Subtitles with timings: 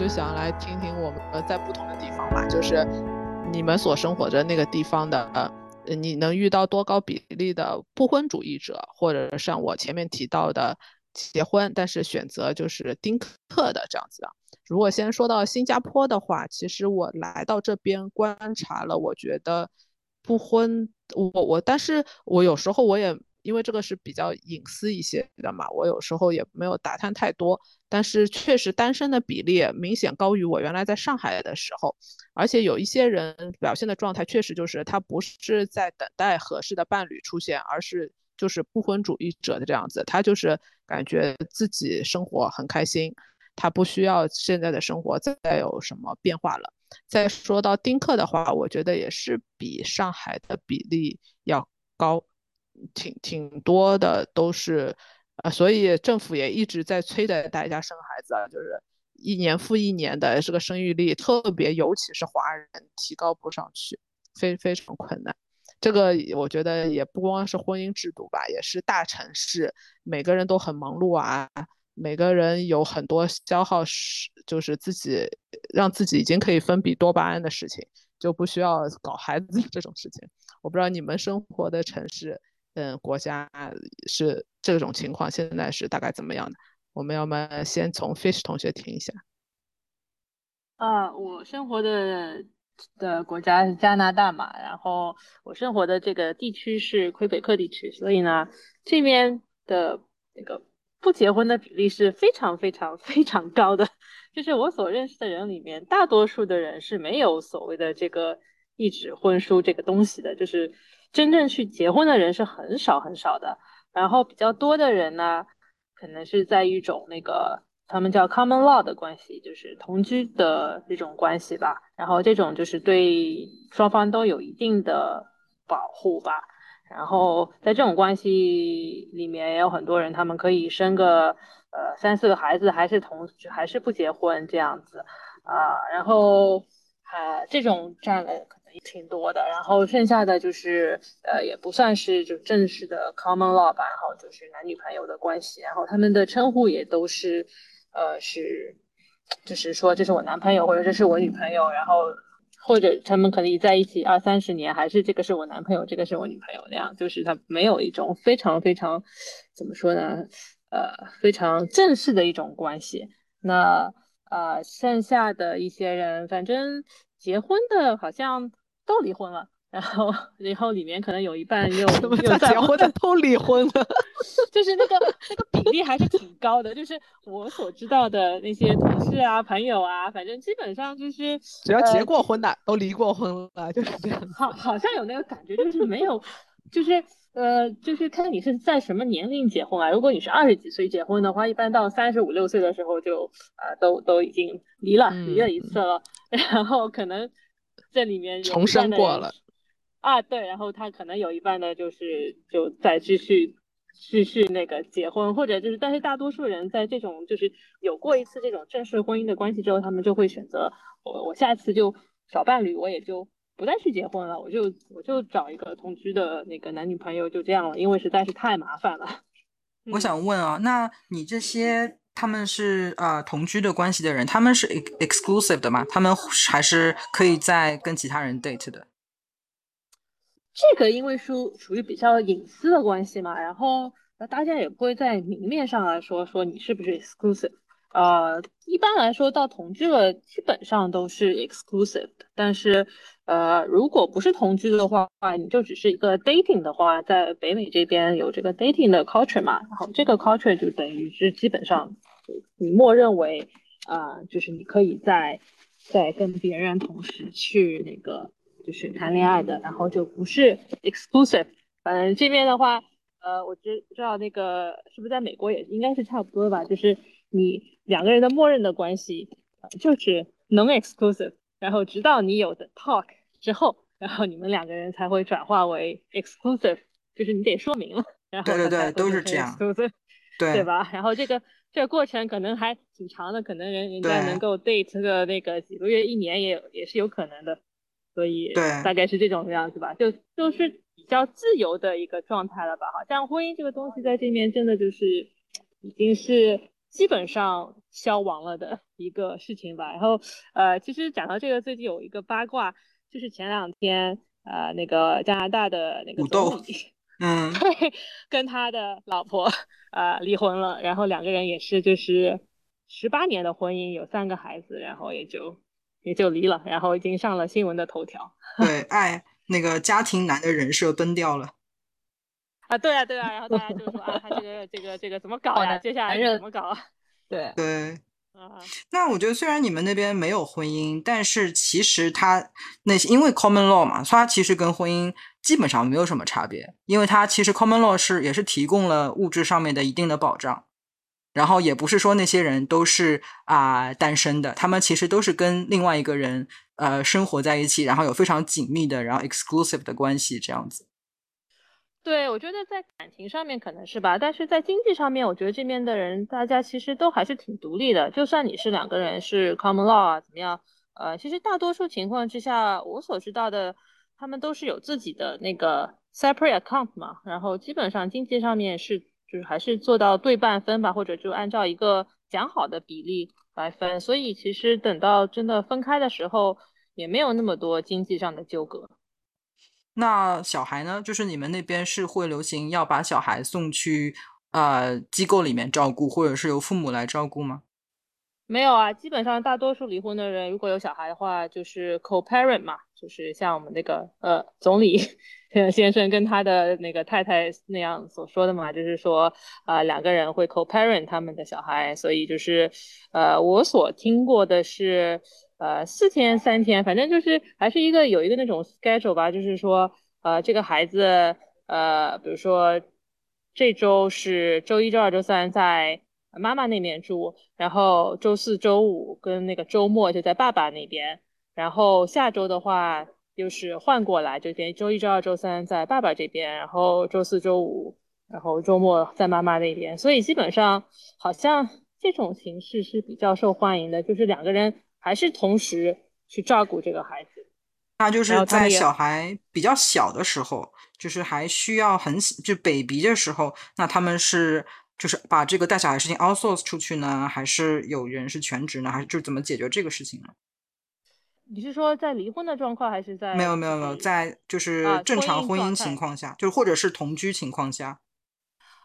[0.00, 2.86] 就想来听听我们呃在不同的地方嘛，就是
[3.52, 10.78] 你们所生活着那个地方的呃，你能遇到多高比例的不婚主义者，或者像我前面提到的
[11.12, 14.30] 结婚但是选择就是丁克的这样子的。
[14.66, 19.68] 如果先说到新加坡的话，其实我来到这边观察了，我觉得
[20.22, 23.14] 不婚我我，但是我有时候我也。
[23.42, 31.96] 因为这个是比较隐私一些的嘛，我有时候也没有打探太多，但是确实单身的比例明显高于我原来在上海的时候，
[32.34, 43.14] 而且有一些人表现的状态确实就是他不是在等待合适的伴侣出现，而是就是不婚主义者的这样子，他就是感觉自己生活很开心，
[43.56, 46.72] 他不需要现在的生活再有什么变化了。
[47.06, 52.24] 再说到丁克的话，我觉得也是比上海的比例要高。
[52.94, 54.94] 挺挺多的都是，
[55.42, 58.80] 呃，所以政府也一直在催着大家生孩子啊，就是
[59.14, 63.98] 一年复一年的这个生育率特别，尤其是华人提高不上去，
[64.34, 65.34] 非非常困难。
[65.80, 71.48] 这个我觉得也不光是婚姻制度吧，也是大城市每个人都很忙碌啊，
[71.94, 75.26] 每个人有很多消耗是就是自己
[75.74, 77.86] 让自己已经可以分泌多巴胺的事情，
[78.18, 80.28] 就不需要搞孩子这种事情。
[80.60, 82.40] 我不知道你们生活的城市。
[82.74, 83.50] 嗯，国家
[84.08, 86.52] 是这种情况，现在是大概怎么样的？
[86.92, 89.12] 我们要么先从 Fish 同学听一下。
[90.76, 92.44] 啊，我生活的
[92.96, 98.48] 的国家是加拿大嘛，然后我生活的这个地区是魁北克地区，所以呢，
[98.84, 100.00] 这边的
[100.32, 100.62] 那个
[101.00, 103.88] 不结婚的比例是非常非常非常高的。
[104.32, 108.38] 就是我所认识的人里面，大多数的人是没有所谓的这个
[108.76, 110.72] 一纸婚书这个东西的，就是。
[111.12, 113.58] 真正去结婚的人是很少很少的，
[113.92, 115.44] 然后比较多的人呢，
[115.94, 121.82] 可能是在一种那个他们叫 common law 的关系，就是同居的这种关系吧。
[121.96, 125.26] 然后这种就是对双方都有一定的
[125.66, 126.44] 保护吧。
[126.88, 131.30] 然后在这种关系里面，也有很多人他们可以生个
[131.70, 134.98] 呃三四个孩子，还是同还是不结婚这样子
[135.42, 135.54] 啊。
[135.92, 136.58] 然后
[137.02, 138.30] 啊，这种占了。
[138.84, 147.46] 挺多的，然后剩下的就是呃也不算是就正式的 common law 吧，然后就是男女朋友的关系，然后他们的称呼也都是
[147.92, 148.76] 呃是
[149.44, 152.04] 就是说这是我男朋友或者这是我女朋友，然后
[152.62, 159.02] 或者他们可以在一起二三十年，还是这个是我男朋友，这个是我女朋友那样，就是他没有一种非常非常
[159.54, 160.24] 怎么说呢
[160.70, 163.08] 呃非常正式的一种关系。
[163.40, 163.92] 那
[164.30, 166.84] 呃剩下的一些人，反正
[167.18, 168.52] 结婚的好像。
[168.90, 173.86] 都离婚了，然后，然后里面可能有一半又又结婚的都离婚了，
[174.50, 176.74] 就是那个那个比例还是挺高的。
[176.74, 184.20] 就是我所知道的那些同事啊、朋友啊，反正基本上就是只要结过婚的都离过婚了，就是这样。
[184.34, 186.20] 好，好像有那个感觉，就是没有，
[186.72, 189.88] 就是呃，就是看你是在什么年龄结婚啊。
[189.92, 196.02] 如果你是二十几岁结婚的话，一般到三十五六岁的时候就啊，都都已经离了，离了一次了，
[196.52, 197.30] 然后可能。
[197.92, 199.32] 这里面重生过了
[200.00, 203.54] 啊，对，然后他可能有一半的就是就再继续
[203.92, 211.94] 继续那个结婚，或者就是，但是大多数人在这种就是有过一次这种正式婚姻的关系之后，他们就会选择我我下次就
[212.30, 219.06] 找伴侣，我也就不再去结婚了，我就我就找一个同居的那个男女朋友就这样了，因为实在是太麻烦了。
[219.92, 221.96] 我想问啊，那你这些？
[222.12, 224.66] 他们是呃同居的关系的人，他们是
[224.98, 225.86] exclusive 的吗？
[225.88, 226.14] 他们
[226.50, 228.86] 还是可以在跟其他人 date 的？
[230.52, 237.52] 这个因为属属于比较隐私的关系嘛，然后那大家也不会在明面上来说说你是不是 exclusive。
[237.92, 242.26] 呃，一般来说到同居了，基本上都是 exclusive 的。
[242.36, 242.86] 但是，
[243.24, 251.96] 呃，如果不是同居的话，你就只是一个 dating 的话，在北美这边有这个 dating 的 culture 嘛，然后这个 culture 就等于是基本上
[252.56, 253.48] 你默认为，
[253.86, 255.40] 啊，就是你可以在
[255.78, 258.30] 在跟别人同时去那个
[258.64, 261.46] 就是谈恋爱的，然后就不是 exclusive。
[261.82, 262.84] 反正这边的话，
[263.20, 266.96] 呃，我知知道那个是不是在美国也应该是差不多吧，就是。
[267.30, 269.28] 你两个人的默认的关系
[269.78, 273.04] 就是 non-exclusive，然后直到你有的 talk
[273.40, 276.78] 之后，然后你们两个人才会转化为 exclusive，
[277.14, 280.90] 就是你得说明了，然后对对对，都是这样，对对吧？
[280.92, 281.40] 然后这个
[281.72, 287.60] 这个过程可能还挺长的，可能人人家能够 date 个那个几个月、一年也也是有可能的，
[288.14, 292.86] 所以对，大概是这种样子吧，就就是比较自由的一个状态了吧？
[292.86, 295.28] 好像婚姻这个东西在这面真的就是
[295.80, 296.69] 已经是。
[296.90, 299.92] 基本上消亡了的一个事情吧。
[299.92, 300.20] 然后
[300.52, 302.74] 呃，其实讲到这个，最近有一个八卦，
[303.10, 307.52] 就是前两天呃，那个加拿大的那个总理，嗯，
[308.28, 309.50] 跟他的老婆
[309.92, 312.40] 呃离婚了，然后两个人也是就是
[312.88, 315.60] 十八年的婚姻，有三个孩子，然后也就
[316.02, 318.34] 也就离了，然后已经上了新闻的头条。
[318.58, 321.54] 对，爱那个家庭男的人设崩掉了。
[322.70, 325.76] 啊，对啊，对啊，然后大家就说 啊，他这个这个这个怎么搞呀？
[325.78, 326.76] 接下来怎么搞？
[327.28, 327.98] 对对
[328.38, 328.62] 啊，
[328.92, 332.50] 那我觉得虽然你们那边没有婚姻，但是其实他
[332.84, 335.12] 那些因为 common law 嘛，它其实跟婚姻
[335.42, 340.64] 基本上没有什么差别，因为它其实 common law 是也是提供了物质上面的一定的保障，
[341.34, 346.46] 然后也不是说那些人都是啊单身的，他们其实都是跟另外一个人
[346.76, 350.86] 呃生活在一起，然后有非常紧密的然后 exclusive 的关系这样子。
[352.02, 358.10] 对，我觉得在感情上面可能是吧，但是在经济上面，我觉得这边的人大家其实都还是挺独立的。
[358.10, 360.60] 就算你是两个人是 common law 啊，怎么样？
[360.94, 363.76] 呃，其实大多数情况之下，我所知道的，
[364.16, 374.00] 他们都是有自己的那个 separate account 嘛，然后基本上经济上面是就是还是做到对半分吧，或者就按照一个讲好的比例来分。
[374.00, 376.56] 所以其实等到真的分开的时候，
[376.94, 378.88] 也没有那么多经济上的纠葛。
[380.00, 381.00] 那小孩呢？
[381.00, 384.12] 就是你们那边是会流行要把小孩送去
[384.50, 387.62] 呃机构里面照顾，或者是由父母来照顾吗？
[388.46, 394.98] 没有啊，基本上大多数离婚的人，如果有小孩的话，就是 co-parent 嘛，就是像我们那个呃总理
[395.70, 399.32] 先生跟他的那个太太那样所说的嘛，就是说
[399.66, 402.72] 啊两个人会 co-parent 他们的小孩，所以就是
[403.12, 405.20] 呃我所听过的是。
[405.60, 409.92] 呃，四天三天，反正就是还是一个有一个那种 schedule 吧，就是说，
[410.22, 411.36] 呃，这个孩子，
[411.66, 412.80] 呃，比如说
[413.52, 416.00] 这周是周一、周二、周三在
[416.32, 421.20] 妈妈那边住，然后周四周五跟那个周末就在爸爸那边，
[421.54, 427.98] 然后下周的话又是换过来，就等于周一、周二、周三在爸爸这边，然后周四周五，
[428.30, 430.84] 然后周末在妈妈那边，所以基本上
[431.18, 431.68] 好像
[432.00, 434.80] 这种形式是比较受欢迎的，就是两个人。
[435.00, 435.96] 还是同时
[436.28, 437.30] 去照顾这个孩子，
[437.98, 444.64] 那就是在小孩比较小的时候，就是还需要很就 baby 的时候，那他们是
[444.96, 450.28] 就是把这个带小孩事情 outsource 出去呢，还是有人是全职呢，还是就怎么解决这个事情呢？
[451.52, 457.98] 你是说在离婚的状况，还是在没有没有没有在就是正常婚姻情况下，就是或者是同居情况下？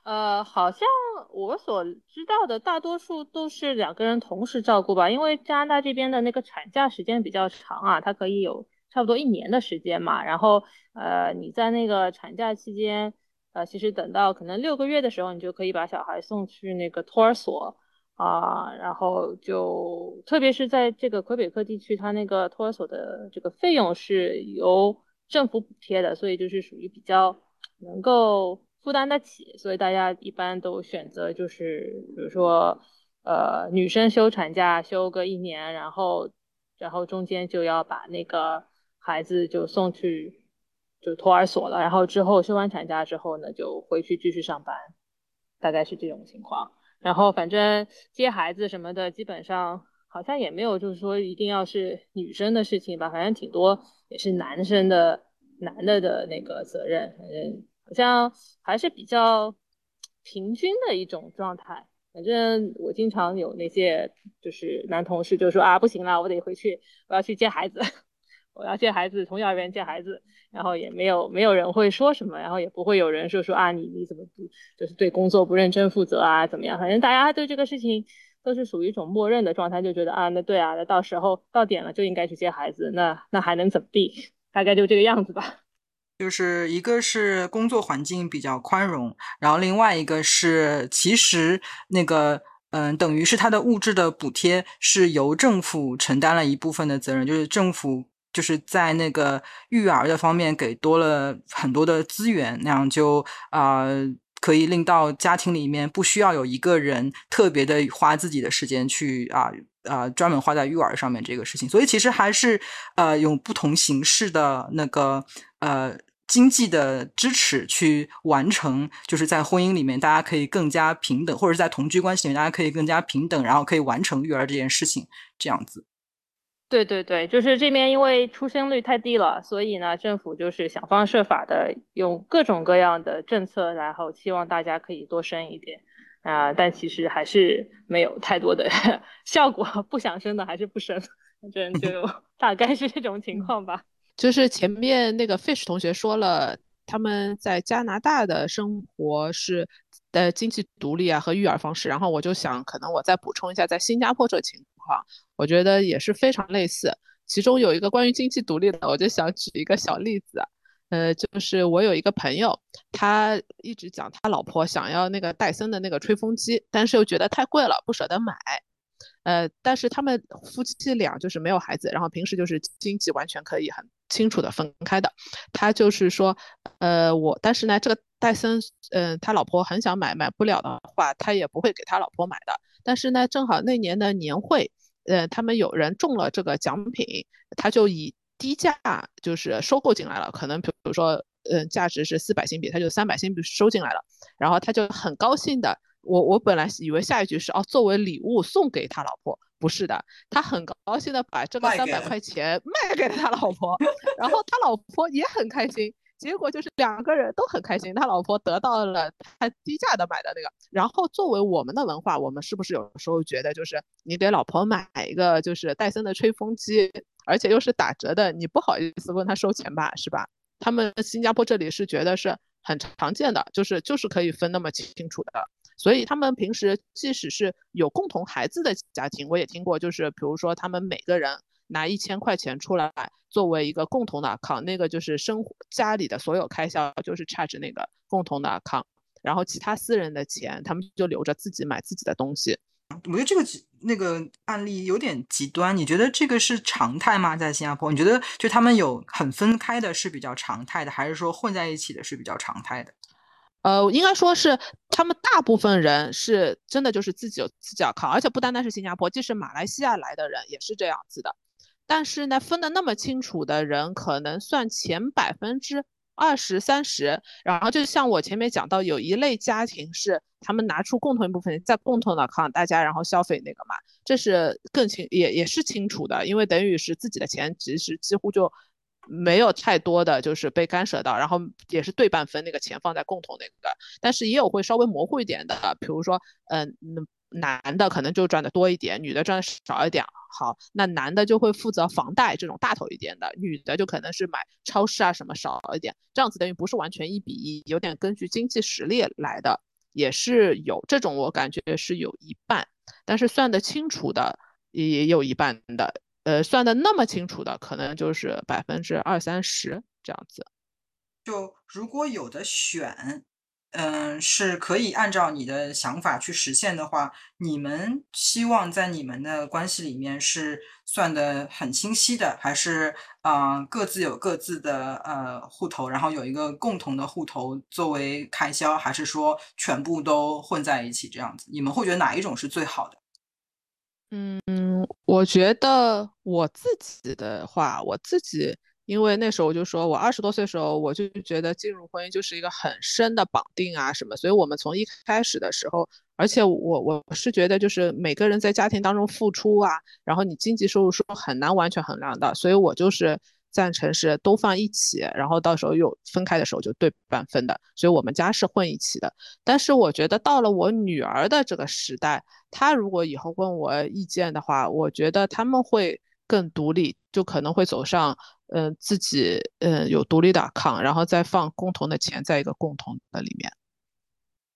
[0.05, 0.87] 呃，好像
[1.31, 10.23] 我所知道的大多数都是两个人同时照顾吧，因为加拿大这边的那个产假时间比较长啊，它可以有差不多一年的时间嘛。
[10.23, 10.63] 然后，
[10.93, 13.15] 呃，你在那个产假期间，
[13.53, 17.75] 呃，其实等到可能六个月的时候，你就可以把小孩送去那个托儿所
[18.13, 18.75] 啊。
[18.75, 27.39] 然后就特别是在这个魁北克地区，它那个托儿所的这个费用是由政府补贴的，所以就是属于比较
[27.79, 28.64] 能够。
[28.85, 32.79] 负担得起，所以大家一般都选择就是，比如说，
[33.23, 36.29] 呃，女生休产假休个一年，然后，
[36.77, 38.63] 然后中间就要把那个
[38.99, 40.45] 孩子就送去
[41.01, 44.75] 就托儿所了，然后之后休完产假之后呢，就回去继续上班，
[45.59, 46.71] 大概是这种情况。
[46.99, 55.23] 然后反正接孩子什么的，基本上好像也没有就是说一定要是女生的事情吧，反正挺多也是男生的
[55.59, 57.65] 男的的那个责任，反正。
[57.85, 59.55] 好像还是比较
[60.23, 61.87] 平均的一种状态。
[62.13, 64.11] 反正我经常有那些
[64.41, 67.79] 就是男同事就说啊，不行了，我得回去，我要去接孩子，
[68.53, 70.21] 我要接孩子，从幼儿园接孩子。
[70.51, 74.43] 然后也没有没有人会说什么，然后也不会有人说说啊，你你怎么不
[74.77, 76.79] 就是对工作不认真负责啊，怎么样？
[76.79, 78.05] 反正大家对这个事情
[78.41, 84.31] 都是属于一种默认的状态，就觉得啊，那对啊，那到时候到点了就应该去接孩子，那那还能怎么地？
[84.53, 85.64] 大概就这个样子吧。
[86.17, 92.41] 就是一个是工作环境比较宽容，然后另外一个是其实那个
[92.71, 103.85] 嗯，等于是他的物质的补贴是由政府承担了一部分的责任，就是政府就是在那个育儿的方面给多了很多的资源，那样就啊
[104.41, 109.51] 可以令到家庭里面不需要有一个人特别的花自己的时间去啊
[109.87, 112.59] 啊专门花在育儿上面这个事情，所以其实还是
[112.95, 115.25] 呃有不同形式的那个
[115.59, 115.97] 呃。
[116.27, 125.05] 经济的支持去完成，就是在婚姻里面，大家可以更加平等，或者是在同居关系里面，大家可以更加平等，然后可以完成育儿这件事情，
[125.37, 125.85] 这样子。
[126.67, 135.79] 对对对，就是这边因为出生率太低了，所以呢，政府就是想方设法的用各种各样的政策，然后希望大家可以多生一点。
[136.25, 138.67] 啊，但其实还是没有太多的
[139.25, 140.99] 效果，不想生的还是不生，
[141.39, 143.83] 反正 就大概是这种情况吧。
[144.17, 149.67] 就是前面那个 Fish 同学说了，他们在加拿大的生活是
[150.11, 154.99] 的经济独立啊和育儿方式，然后我就想，可能我再补充一下，在新加坡这情况，
[155.35, 156.91] 我觉得也是非常类似。
[157.27, 160.41] 其中有一个关于经济独立的，我就想举一个小例子。
[160.89, 162.59] 呃，就是我有一个朋友，
[162.91, 168.33] 他一直讲他老婆想要那个戴森的那个吹风机，但是又觉得太贵了，不舍得买。
[169.23, 170.23] 呃，但是他们
[170.53, 175.11] 夫妻俩就是没有孩子，然后平时就是经济完全可以很清楚的分开的。
[175.51, 176.37] 他就是说，
[176.77, 178.59] 呃，我，但是呢，这个戴森，
[178.91, 182.53] 嗯，他老婆很想买，买不了的话，他也不会给他老婆买的。
[182.83, 184.71] 但是呢，正好那年的年会，
[185.05, 187.25] 呃，他们有人中了这个奖品，
[187.57, 188.13] 他就以。
[188.45, 188.77] 低价
[189.23, 193.99] 就是收购进来了，可能比如说，嗯，价值是四百新币，他就三百新币收进来了，
[194.37, 199.99] 然后他就很高兴的，我我本来以为下一句是哦，作为礼物送给他老婆，不是的，
[200.29, 203.75] 他很高兴的把这个三百块钱卖给了他老婆，
[204.19, 205.91] 然后他老婆也很开心。
[206.19, 210.49] 结果就是两个人都很开心，他老婆得到了他低价的买的那个。
[210.69, 216.89] 然后作为我们的文化，我们是不是有时候觉得，就是你给老婆买一个就是戴森的吹风机，
[217.25, 220.27] 而且又是打折的，你不好意思问他收钱吧，是吧？
[220.59, 225.31] 他们新加坡这里是觉得是很常见的，就是就是可以分那么清楚的。
[225.77, 231.37] 所以他们平时即使是有共同孩子的家庭，我也听过，就是比如说他们每个人。
[231.67, 232.93] 拿一千块钱出来
[233.27, 238.83] 作为一个共同的 account，那个就是生活家里的所有开销就是 charge 那个共同的 account，
[239.23, 242.59] 然后其他私人的钱他们就留着自己买自己的东西。
[242.89, 243.43] 我觉得这个
[243.81, 247.35] 那个案例有点极端，你觉得这个是常态吗？
[247.35, 252.93] 在新加坡，你觉得就他们有很分开的是比较常态的，还是说混在一起的是比较常态的？
[253.63, 261.35] 呃，应该说是他们大部分人是真的就是自己有自己 account，而且不单单是新加坡，即使马来西亚来的人也是这样子的。
[261.87, 265.83] 但是呢，分的那么清楚的人，可能算前百分之
[266.15, 267.21] 二十三十。
[267.43, 278.51] 然后就像我前面讲到，有一类家庭是他们拿出共同一部分，在共同的靠大家，然后消费那个嘛，这是更清也也是清楚的，因为等于是自己的钱，其实几乎就
[279.07, 286.19] 没有太多的就是被干涉到，然后也是对半分那个钱放在共同那个，但是也有会稍微模糊一点的，比如说，
[286.49, 286.75] 嗯，
[287.29, 290.05] 男的可能就赚的多一点，女的赚的少一点。
[290.37, 299.61] 好，那男的就会负责房贷这种大头一点的，女的就可能是买超市啊什么少一点，这样子等于不是完全一比一，有点根据经济实力来的，
[299.93, 302.67] 也是有这种我感觉是有一半，
[303.05, 304.37] 但是算得清楚的
[304.71, 310.45] 也有一半的，呃，算得那么清楚的可能就是百分之二三十这样子。
[311.23, 313.23] 就如果有的选。
[313.77, 331.45] 嗯，是可以按照你的想法去实现的话，你们希望在你们的关系里面是算的很清晰的，还是啊各自有各自的呃户头，然后有一个共同的户头作为开销，还是说全部都混在一起这样子？
[331.51, 332.97] 你们会觉得哪一种是最好的？
[334.11, 338.57] 嗯，我觉得我自己的话，我自己。
[338.85, 349.71] 因为那时候我就说，我二十多岁的时候，我就觉得进入婚姻就是一个很深的绑定啊什么，所以我们从一开始的时候，而且我我是觉得就是每个人在家庭当中付出啊，
[350.03, 353.19] 然后你经济收入是很难完全衡量的，所以我就是
[353.51, 359.13] 赞成是都放一起，然后到时候有分开的时候就对半分的，所以我们家是混一起的。
[359.43, 368.17] 但是我觉得到了我女儿的这个时代，她如果以后问我意见的话，我觉得他们会更独立，就可能会走上。
[368.49, 373.51] 嗯，自己嗯有独立的卡然后再放共同的钱在一个共同的里面。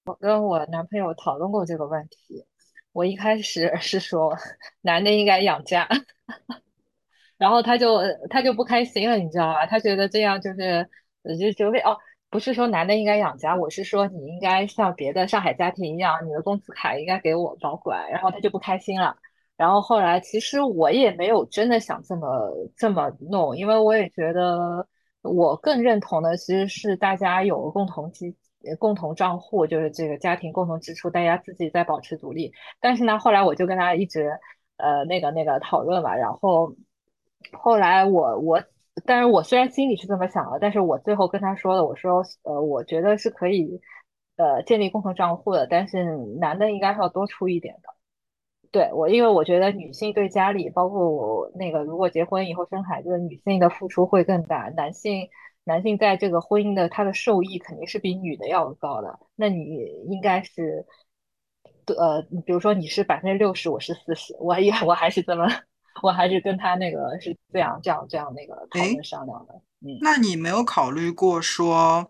[0.06, 2.46] 我跟我男朋友讨论过这个问题，
[2.92, 4.38] 我一开始 是说
[4.82, 5.90] 男的应该养家，
[7.38, 8.00] 然后他就
[8.30, 9.66] 他就不开心了，你知道吧？
[9.66, 10.88] 他觉得这样就是
[11.40, 11.98] 就就为哦，
[12.30, 19.18] 不是说男的应该养家，我是说你应该像别的上海家庭一样，你的工资卡应该给我保管，然后他就不开心了。
[19.60, 24.88] 然后后来，其实我也没有真的想这么这么弄，因为我也觉得
[25.22, 28.34] 我更认同的其实是大家有个共同基
[28.80, 32.54] 共同账户，就是这个家庭共同支出，大家自己在保持独立。
[32.80, 34.32] 但是呢，后来我就跟他一直
[34.78, 36.74] 呃那个那个讨论嘛，然后
[37.52, 38.64] 后来我我，
[39.06, 43.82] 但是我虽然心里是这么想的，但是我最后跟他说了，我说呃，我觉得是可以
[44.38, 47.99] 呃建立共同账户的，但是男的应该是要多出一点的。
[48.72, 54.70] 对我，因为我觉得女性对家里，包括我那个，如果结婚以后生孩子，女性的付出会更大。
[54.76, 55.28] 男性，
[55.64, 59.20] 男性在这个婚姻的他的受益肯定是比女的要高的。
[59.36, 60.86] 那你应该是
[61.98, 65.48] 呃，比如说你是百分之六十，我是四十，我也我还是这么，
[66.04, 69.56] 我还是跟他那个是这样这样这样那个讨论商量的。
[69.82, 72.08] 嗯，那你没有考虑过说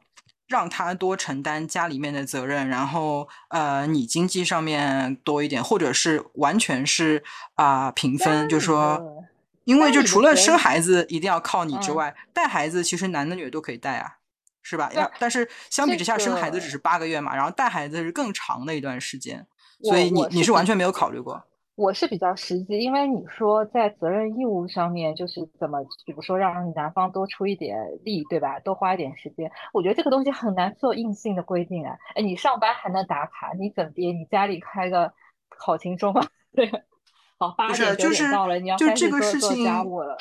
[0.49, 9.23] 让他多承担家里面的责任，然后呃，你经济上面多一点，或者是完全是啊平分，就说，
[9.63, 14.17] 因为就除了生孩子一定要靠你之外，带孩子其实男的女的都可以带啊。
[14.61, 14.91] 是吧？
[14.93, 19.47] 要但是相比之下，生孩子只是八个月嘛，然后带孩子是更长的一段时间，
[19.81, 21.43] 所以你你是完全没有考虑过。
[21.79, 28.59] 我是比较实际，因为你说在责任义务上面，就是怎么，比如说让男方多出一点力，对吧？
[28.59, 31.97] 多花一点时间，我觉得这个东西很难做硬性的规定啊。
[32.15, 34.11] 哎，你上班还能打卡，你怎地？
[34.11, 35.13] 你家里开个
[35.47, 36.21] 考勤中吗？
[36.53, 36.69] 对。
[37.39, 39.65] 好，八点九点到了，你要就这个事情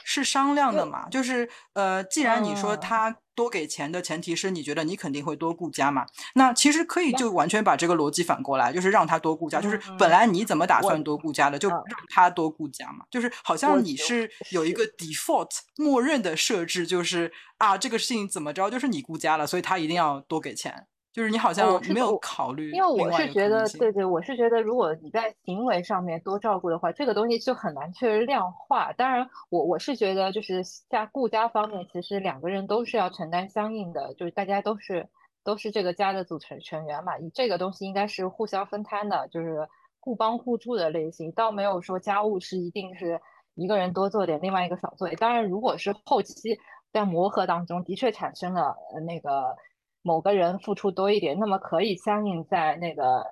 [0.05, 1.09] 是商量的嘛？
[1.09, 6.07] 就是呃，既然你说他多给钱的前提是你觉得你肯定会多顾家嘛，
[6.37, 11.85] 那其实可以就完全把这个逻辑反过来，就是让他多顾家，就是本来你怎么打算多顾家的，就让
[12.15, 13.05] 他多顾家嘛。
[13.11, 20.87] 就是好像你是有一个 default 默认的设置，就是啊，这个事情怎么着，就是你顾家了，所以他一定要多给钱。
[21.19, 28.93] 就是你好像没有考虑，因为我是觉得，对对，我是觉得，如果你在行为上面多照顾的话，这个东西就很难去量化。
[28.93, 35.09] 当然，我我是觉得，就是在顾家方面，其实两个人都是要承担相应的，就是大家都是
[35.43, 43.21] 都是这个家的组成成员嘛，你这个东西应该是互相分摊的，就是互帮互助的类型，倒没有说家务是一定是
[43.57, 45.19] 一个人多做点，另外一个少做点。
[45.19, 46.57] 当然，如果是后期
[46.93, 49.57] 在磨合当中的确产生了那个。
[50.09, 53.27] 某个人付出多一点，那么可以相应在那个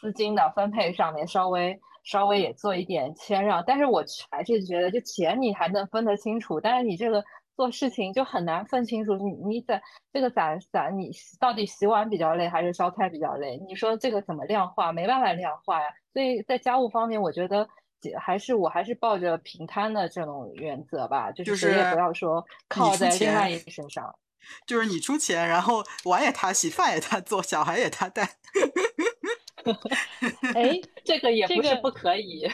[0.00, 3.62] 资金的分配上面稍微稍微也做一点谦让。
[3.66, 7.22] 但是我还是觉得，就钱你还能分得清楚，但是你这个
[7.54, 9.14] 做事情就很难分清楚。
[9.16, 13.58] 你你在这个咋咋，你到底洗碗比较累还是烧菜比较累？
[13.68, 14.92] 你说这个怎么量化？
[14.92, 15.88] 没办法量化呀。
[16.14, 17.68] 所以在家务方面，我觉得
[18.18, 24.14] 还是我还是抱着平摊的这种原则吧，就是谁也不要说靠在另外一个身上。
[24.66, 28.22] 就是你出钱，然后碗也他洗，饭也他做，小孩也他带。
[30.54, 32.48] 哎，这个也不是不可以，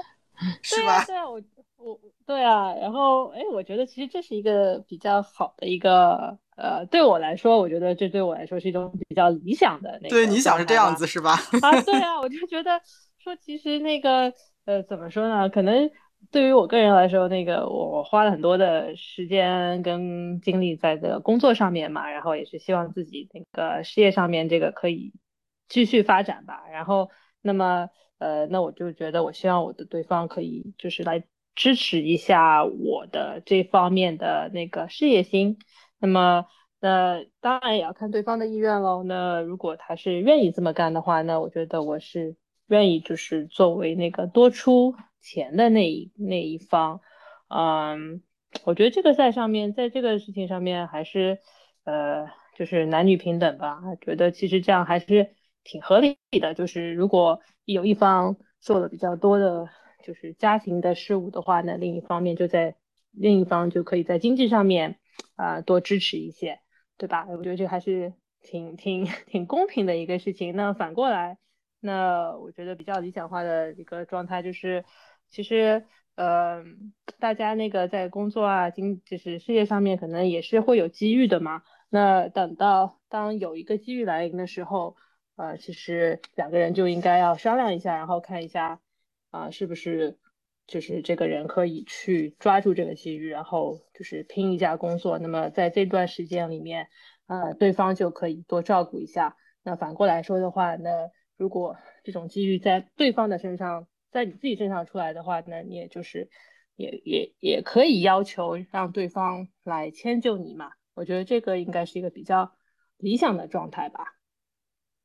[0.62, 1.04] 是吧？
[1.04, 1.40] 对啊，我
[1.76, 10.10] 我对啊，然后哎，我觉得其实这是一个比较好的一个呃，对我来说，我觉得这对我来说是一种比较理想的那个。
[10.14, 11.32] 对，你想是这样子是吧？
[11.60, 12.80] 啊，对啊， 我就觉得
[13.18, 14.32] 说，其实那个
[14.64, 15.48] 呃，怎么说呢？
[15.48, 15.90] 可能。
[16.30, 25.12] 对于我个人来说，那个我花了很多的时间跟精力在这个工作上面嘛，然后也是希望自己那个事业上面这个可以
[25.68, 26.64] 继续发展吧。
[26.70, 31.24] 然后，那么呃，那我就觉得我希望我的对方可以就是来
[31.54, 35.58] 支持一下我的这方面的那个事业心。
[35.98, 36.46] 那么，
[36.80, 39.02] 那当然也要看对方的意愿喽。
[39.04, 44.94] 那如果他是愿意这么干的话，那我觉得我是愿意就是作为那个多出。
[45.26, 47.00] 钱的那一那一方，
[47.48, 48.22] 嗯，
[48.64, 51.40] 我觉得这个在上面，在这个事情上面还是，
[51.82, 53.80] 呃，就是男女平等吧。
[54.00, 55.34] 觉得其实这样还是
[55.64, 56.54] 挺合理的。
[56.54, 59.68] 就是如果有一方做的比较多的，
[60.04, 62.76] 就是家庭的事务的话，那另一方面就在
[63.10, 65.00] 另一方就可以在经济上面
[65.34, 66.60] 啊多支持一些，
[66.96, 67.26] 对吧？
[67.28, 68.12] 我觉得这还是
[68.42, 70.54] 挺挺挺公平的一个事情。
[70.54, 71.36] 那反过来，
[71.80, 74.84] 那我觉得比较理想化的一个状态就是。
[75.30, 75.84] 其实，
[76.14, 76.64] 呃，
[77.18, 81.62] 大家那个在工作啊，经就是事业上面，可能也是会有机遇的嘛。
[81.88, 84.96] 那等到当有一个机遇来临的时候，
[85.36, 88.80] 呃，其实两个人就应该要商量一下，然后看一下，
[89.30, 90.18] 啊，是不是
[90.66, 95.18] 就是这个人可以去抓住这个机遇，然后就是拼一下工作。
[95.18, 96.88] 那么在这段时间里面，
[97.26, 99.36] 呃，对方就可以多照顾一下。
[99.62, 106.30] 那反过来说的话，那如果这种机遇在对方的身上，在你自己身上出来的话，呢你也就是
[106.76, 110.72] 也也也可以要求让对方来迁就你嘛。
[110.94, 112.56] 我觉得这个应该是一个比较
[112.96, 114.14] 理想的状态吧。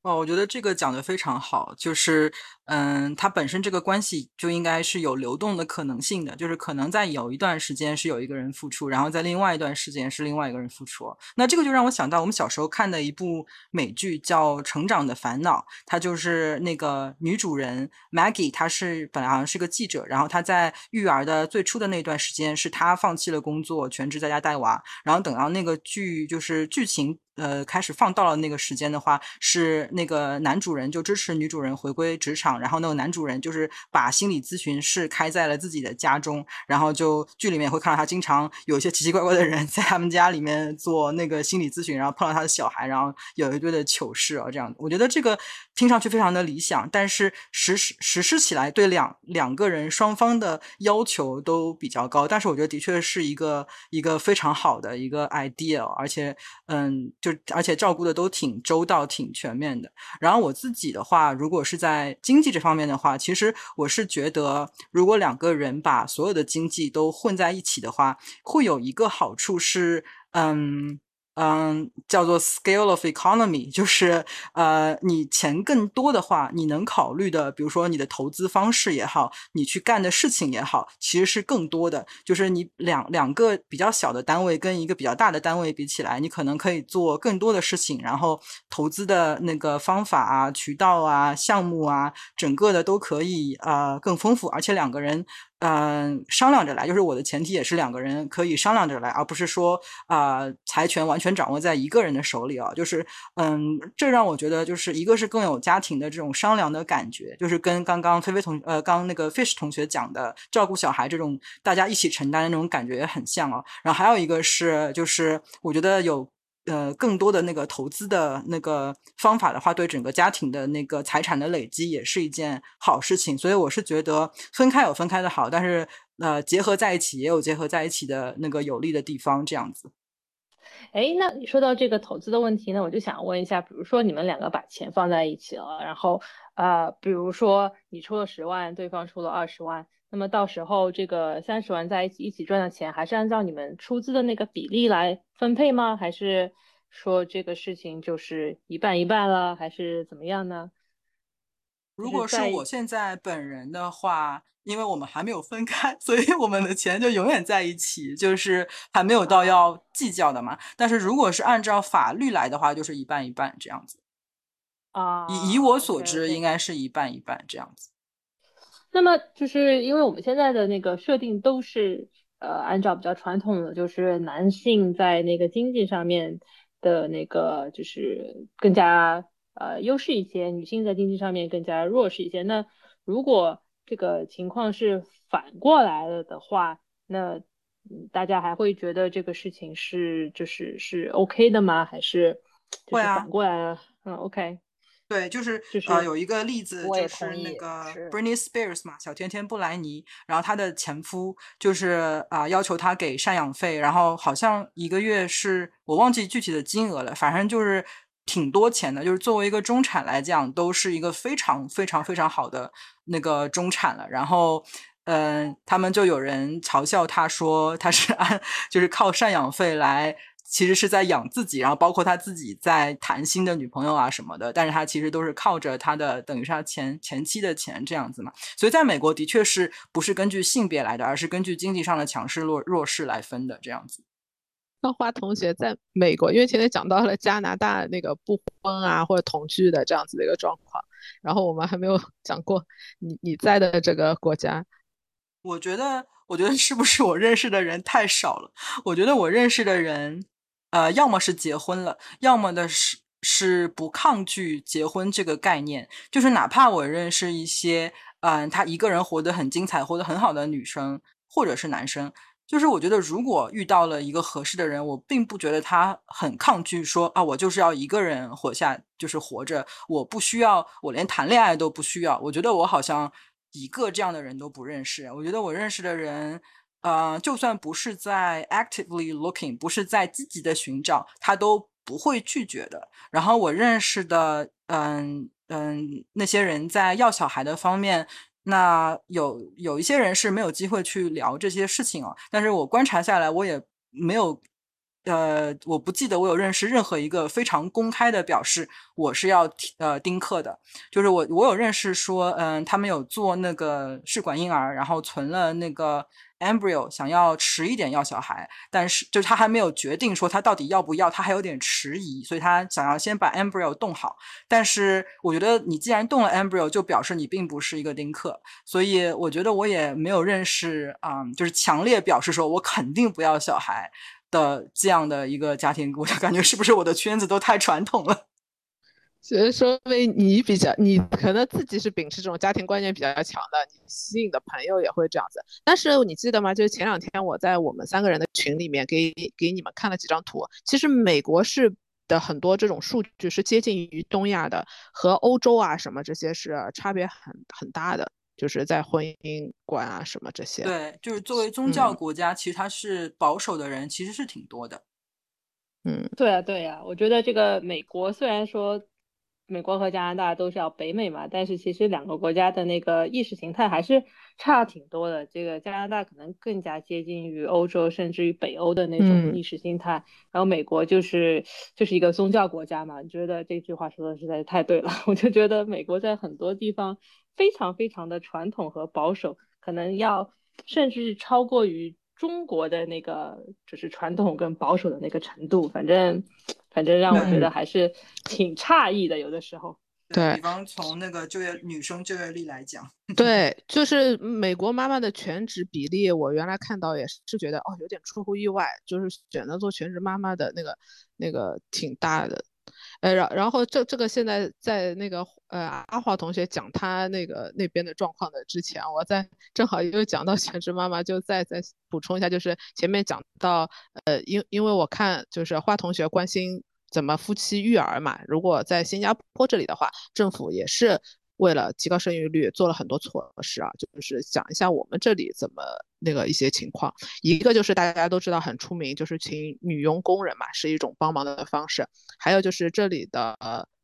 [0.04, 2.34] 哦，我觉得这个讲的非常好，就是，
[2.66, 11.16] 嗯，它本身这个关系就应该是有流动的可能性的，就是可能在有一段时间是有一个人付出，然后在另外一段时间是另外一个人付出。
[11.36, 27.20] 那这个就让我想到我们小时候看的一部美剧叫《成长的烦恼》，它就是那个女主人 Maggie，她是本来好像是个记者，然后她在育儿的最初的那段时间是她放弃了工作，全职在家带娃，然后等到那个剧就是剧情。
[27.42, 44.74] 呃开始放到了那个时间的话，是那个男主人就支持女主人回归职场，然后那个男主人就是把心理咨询室开在了自己的家中，然后就剧里面会看到他经常有一些奇奇怪怪的人 在他们家里面做那个心理咨询，然后碰到他的小孩，然后有一堆的糗事啊，这样。
[44.78, 45.38] 我觉得这个
[45.76, 56.36] 听上去非常的理想，但是实施实施起来对两两个人双方的要求都比较高，但是我觉得的确是一个一个非常好的一个 idea，而且
[56.68, 59.92] 嗯就，而且照顾的都挺周到、挺全面的。
[60.20, 71.00] 然后我自己的话，如果是在经济这方面的话，其实我是觉得，如果两个人把所有的经济都混在一起的话，会有一个好处是，嗯。
[71.42, 74.24] 嗯，叫做 scale of economy，就是
[74.54, 82.06] 呃，你钱更多的话，你能考虑的，比如说你的投资方式也好，你去干的事情也好，其实是更多的。
[82.24, 95.26] 就是你两两个比较小的单位跟一个比较大的单位比起来，你可能可以做更多的事情，然后投资的那个方法啊、渠道啊、项目啊，整个的都可以呃更丰富，而且两个人。
[95.62, 102.74] 嗯，商量着来，就是我的前提也是两个人可以商量着来，而不是说啊，财权完全掌握在一个人的手里啊。
[102.74, 113.64] 就是嗯，这让我觉得就是一个是更有家庭的这种商量的感觉，就是跟刚刚菲菲同呃，刚那个 Fish 同学讲的照顾小孩这种大家一起承担的那种感觉也很像啊。
[113.84, 116.28] 然后还有一个是，就是我觉得有。
[116.66, 123.38] 呃，更多的那个投资的那个方法的话，对整个家庭的那个财产的累积也是一件好事情。
[123.38, 125.88] 所以我是觉得分开有分开的好，但是
[126.20, 129.46] 呃，结合在一起也有结合在一起的那个有利的地方。
[129.46, 129.92] 这样子。
[130.94, 136.22] 哎，那你说到这个投资的问题呢，我就想问一下，比如说你们两个把钱放在一起了，然后
[136.56, 145.98] 呃，比如说你出了十万，对方出了二十万，那么到时候这个三十万在一起一起赚的钱，还是按照你们出资的那个比例来分配吗？
[145.98, 146.54] 还是？
[146.94, 150.72] 说这个事情就是一半一半了，还是怎么样呢？
[151.96, 160.60] 如果是我现在本人的话，因为我们还没有分开， 所以我们的钱就永远在一起，就是还没有到要计较的嘛。
[160.76, 163.98] 但是如果是按照法律来的话，就是一半一半这样子。
[164.92, 167.92] 啊，以以我所知，应该是一半一半这样子。
[168.92, 176.40] 那么就是因为我们现在的那个设定都是呃按照比较传统的，就是男性在那个经济上面。
[176.84, 179.24] 的那个就是更加
[179.54, 182.42] 呃优势一些，女性在经济上面更加弱势一些。
[182.42, 182.66] 那
[183.06, 187.40] 如果这个情况是反过来了的话，那
[188.12, 191.86] 大家还会觉得这个事情是就是是 OK 的吗？
[191.86, 192.42] 还是
[192.88, 193.80] 就是反过来了？
[194.04, 194.58] 嗯，OK。
[195.12, 207.84] 对，就是呃，有一个例子就是那个 Britney Spears 嘛，小甜甜布莱尼，然后她的前夫就是啊，要求她给赡养费，然后好像一个月是我忘记具体的金额了，反正就是
[208.26, 212.72] 挺多钱的，就是作为一个中产来讲，都是一个非常非常非常好的
[213.04, 214.08] 那个中产了。
[214.10, 214.64] 然后
[215.04, 218.40] 嗯，他们就有人嘲笑他说他是按
[218.72, 220.16] 就是靠赡养费来。
[220.52, 228.34] 其实是在养自己，然后包括他自己在谈新的女朋友啊什么的，但是他其实都是靠着他的等于是他前前妻的钱这样子嘛。
[228.58, 234.04] 所以在美国的确是不是根据性别来的，而是根据经济上的强势弱弱势来分的这样子。
[234.82, 240.84] 那花同学在美国，因为前面讲到了加拿大那个不婚啊或者同居的这样子的一个状况，
[241.22, 242.66] 然后我们还没有 讲过
[243.00, 244.66] 你你在的这个国家。
[245.44, 248.52] 我觉得，我觉得是不是我认识的人太少了？
[248.84, 250.26] 我觉得我认识的人。
[250.72, 255.88] 呃，要么是结婚了，要么的是是不抗拒结婚这个概念。
[256.10, 262.12] 就是哪怕我认识一些，嗯，他一个人活得很精彩、活得很好的女生或者是男生，
[262.48, 272.18] 就是我觉得如果遇到了一个合适的人，我并不觉得他很抗拒说啊，我就是要一个人活下，就是活着，我不需要，我连谈恋爱都不需要。
[272.20, 273.12] 我觉得我好像
[273.52, 275.12] 一个这样的人都不认识。
[275.12, 276.42] 我觉得我认识的人。
[276.82, 282.90] 呃，就算不是在 actively looking，不是在积极的寻找，他都不会拒绝的。
[283.12, 288.08] 然后我认识的，嗯嗯，那些人在要小孩的方面，
[288.44, 292.16] 那有有一些人是没有机会去聊这些事情啊。
[292.32, 294.42] 但是我观察下来，我也没有，
[295.04, 300.60] 呃，我不记得我有认识任何一个非常公开的表示我是要呃丁克的。
[300.90, 306.08] 就是我我有认识说，嗯，他们有做那个试管婴儿，然后存了那个。
[306.42, 314.18] Embryo 想要迟一点要小孩，但是就是他还没有决定说他到底要不要，他还有点迟疑，所以他想要先把 embryo 冻好。
[314.48, 323.92] 但是我觉得你既然冻了 embryo，就表示你并不是一个丁克，所以我觉得我也没有认识啊，就是强烈表示说我肯定不要小孩
[324.30, 328.31] 的这样的一个家庭，我就感觉是不是我的圈子都太传统了。
[329.22, 335.40] 所以说明你比较，你可能自己是秉持这种家庭观念比较强的，你吸引的朋友也会这样子。
[335.64, 336.56] 但是你记得吗？
[336.56, 341.72] 就是前两天我在我们三个人的群里面给给你们看了几张图，其实美国是
[342.08, 350.64] 的很多这种数据是接近于东亚的，和欧洲啊什么这些是差别很很大的，就是在婚姻观啊什么这些。
[350.64, 354.82] 对，就是作为宗教国家，其实它是保守的人其实是挺多的。
[355.84, 358.84] 嗯，对啊，对呀，我觉得这个美国虽然说。
[359.52, 364.04] 美国和加拿大都是要北美嘛，但是其实两个国家的那个意识形态还是
[364.38, 365.26] 差挺多的。
[365.26, 371.44] 这个加拿大可能更加接近于欧洲，甚至于北欧的那种意识形态，然后美国就是
[371.76, 373.02] 就是一个宗教国家嘛。
[373.02, 376.98] 你觉得这句话说的实在是太对了， 我就觉得美国在很多地方
[377.36, 380.32] 非常非常的传统和保守，可能要
[380.66, 381.96] 甚至是超过于。
[382.22, 386.24] 中国的那个就是传统跟保守的那个程度，反正
[386.70, 387.92] 反正让我觉得还是
[388.26, 389.76] 挺诧异的，有的时候。
[390.10, 400.78] 对，比方从那个就业女生就业率来讲， 对，就是美国妈妈的全职比例，我原来看到也是觉得哦，有点出乎意外，就是选择做全职妈妈的那个
[401.18, 402.46] 那个挺大的。
[403.02, 413.70] 呃，然然后这这个现在在那个呃阿华同学讲他那个那边的状况的之前，我在正好又讲到全职妈妈，就再再补充一下，就是前面讲到
[414.06, 421.02] 呃，因因为我看就是花同学关心怎么夫妻育儿嘛，如果在新加坡这里的话，政府也是。
[421.42, 425.64] 为了提高生育率，做了很多措施啊，就是讲一下我们这里怎么
[425.98, 426.94] 那个一些情况。
[427.24, 431.88] 一个就是大家都知道很出名，就是请女佣工人嘛，是一种帮忙的方式。
[432.20, 433.36] 还有就是这里的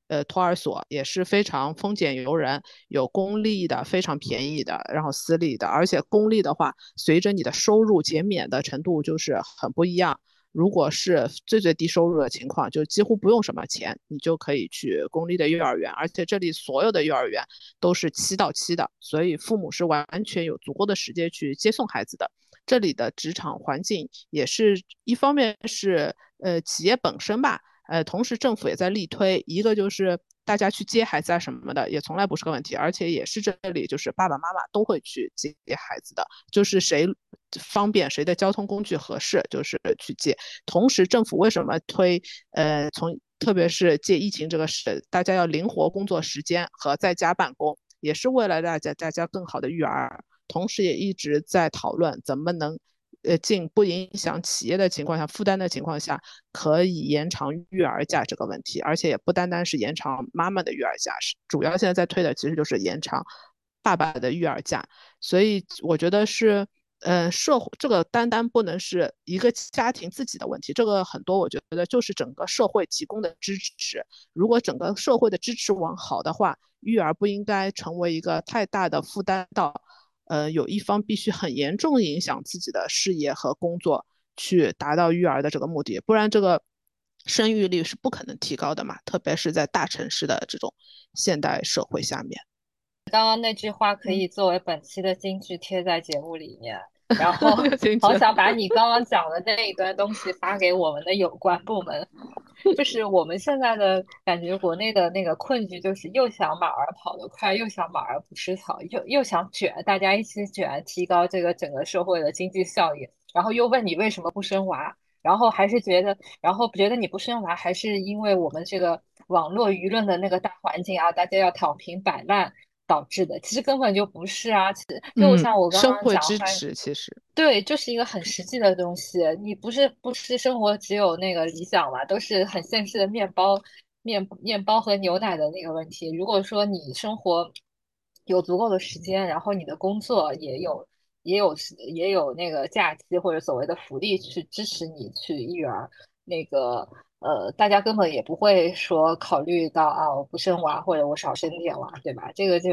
[0.08, 10.20] 呃托儿所也是非常丰俭由人，有公立的非常便宜的，然后私立的，而且公立的话，随着你的收入减免的程度就是很不一样。
[10.51, 17.43] 如果是最最低收入的情况，就几乎不用什么钱，你就可以去公立的幼儿园，而且这里所有的幼儿园
[17.79, 22.31] 都是七到七的，所以父母是完全有足够的时间去接送孩子的。
[22.65, 37.05] 这里的职场环境也是一方面是呃企业本身吧，呃，同时政府也在力推，一个就是大家去接孩子啊什么的，也从来不是个问题，而且也是这里就是爸爸妈妈都会去接孩子的，就是谁。
[37.62, 40.38] 方便谁的交通工具合适，就是去接。
[40.65, 42.21] 同时，政府为什么推？
[42.51, 50.25] 呃，从特别是借疫情这个事，大家要灵活工作时间和在家办公，也是为了大家大家更好的育儿。
[50.49, 52.77] 同时，也一直在讨论怎么能，
[53.27, 56.19] 呃，尽不影响企业的情况下负担的情况下，
[56.51, 58.79] 可以延长育儿假这个问题。
[58.81, 63.23] 而且也不单单是延长妈妈的育儿假，是主要现在在推的其实就是延长
[63.83, 64.83] 爸爸的育儿假。
[65.19, 66.65] 所以我觉得是。
[67.01, 74.03] 呃，社会这个单单不能是一个家庭自己的问题，这个很多我觉得就是整个社会提供的支持。
[74.33, 79.79] 如果整个社会的支持往好的话，育儿不应该成为一个太大的负担，到
[80.27, 86.61] 呃有一方必须很严重影响自己的事业和工作去达到育儿的这个目的，不然这个
[87.25, 90.73] 生育率是不可能提高的嘛，特别是在大城市的这种
[91.13, 92.39] 现代社会下面。
[93.11, 96.77] 刚刚那句话可以作为本期的金句贴在节目里面，
[97.20, 97.50] 然后
[98.02, 102.08] 好想把你刚刚讲的那一段东西发给我们的有关部门。
[102.76, 122.52] 就是我们现在的感觉，国内的那个困局就是又想马儿跑得快，又想马儿不吃草，又又想卷，大家一起卷，提高这个整个社会的经济效益，然后又问你为什么不生娃，然后还是觉得，然后觉得你不生娃还是因为我们这个网络舆论的那个大环境啊，大家要躺平摆烂。
[122.88, 129.19] 导致的其实根本就不是啊，其实就像我刚刚讲，支持其实对，就是一个很实际的东西。
[129.41, 133.62] 你不是不吃生活只有那个理想嘛，都是很现实的面包、
[134.02, 136.10] 面面包和牛奶的那个问题。
[136.15, 137.52] 如果说你生活
[138.26, 140.88] 有足够的时间，然后你的工作也有
[141.23, 141.54] 也有
[141.93, 145.89] 也有那个假期或者所谓的福利去支持你去育儿，
[146.23, 146.88] 那个。
[147.19, 152.32] 呃，大家根本也不会说考虑到啊，我不生娃或者我少生点娃，对吧？
[152.36, 152.69] 这个就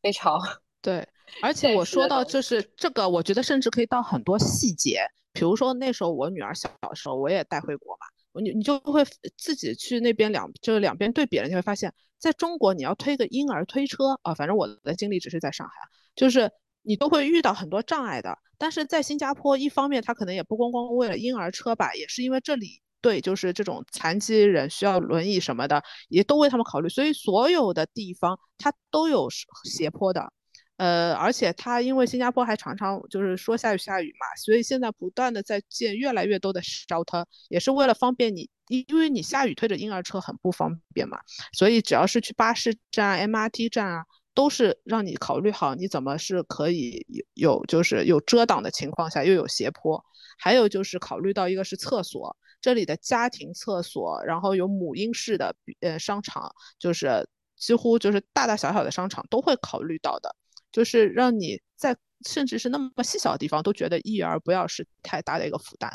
[0.00, 0.38] 非常
[0.80, 1.06] 对。
[1.42, 5.00] 而 且我说到就是这个，我觉得甚至可以到很多细节，
[5.32, 8.06] 比如说那时候我女儿小的时候，我也带回国嘛，
[8.40, 9.04] 你你就会
[9.36, 15.72] 自己去那边两就是两边对比了，你会发现在中国你要推个婴儿推车啊，反正我的经历只是在上海，
[16.16, 16.50] 就是
[16.82, 18.36] 你都会遇到很多障碍的。
[18.58, 29.28] 但是在新加坡，一方面他可能也不光光为了婴儿车吧，也是因为这里对就是这种残疾人需要轮椅什么的，也都为他们考虑，所以所有的地方它都有
[29.64, 30.32] 斜坡的。
[30.76, 41.18] 呃，而且它因为新加坡还常常就是说下雨下雨嘛，所以现在不断的在建越来越多的沙滩也是为了方便你，因为你下雨推着婴儿车很不方便嘛，
[41.52, 50.02] 所以只要是去巴士站、MRT 站啊，都是让你考虑好你怎么是可以有就是有遮挡的情况下又有斜坡，
[50.38, 60.34] 还有就是考虑到一个是厕所，这里的家庭厕所，然后有母婴式的呃商场，就是几乎就是大大小小的商场都会考虑到的。
[60.72, 61.96] 就是让你在
[62.26, 65.92] 甚至是那么细小的地方都觉得育儿不要是太大的一个负担。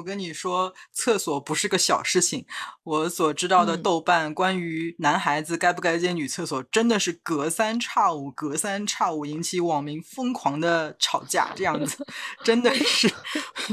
[0.00, 2.46] 我跟你说，厕所不是个小事情。
[2.84, 12.06] 我所知道的豆瓣关于男孩子该不该建女厕所，真的是隔三差五、隔三差五引起网民疯狂的吵架，这样子
[12.42, 13.12] 真的是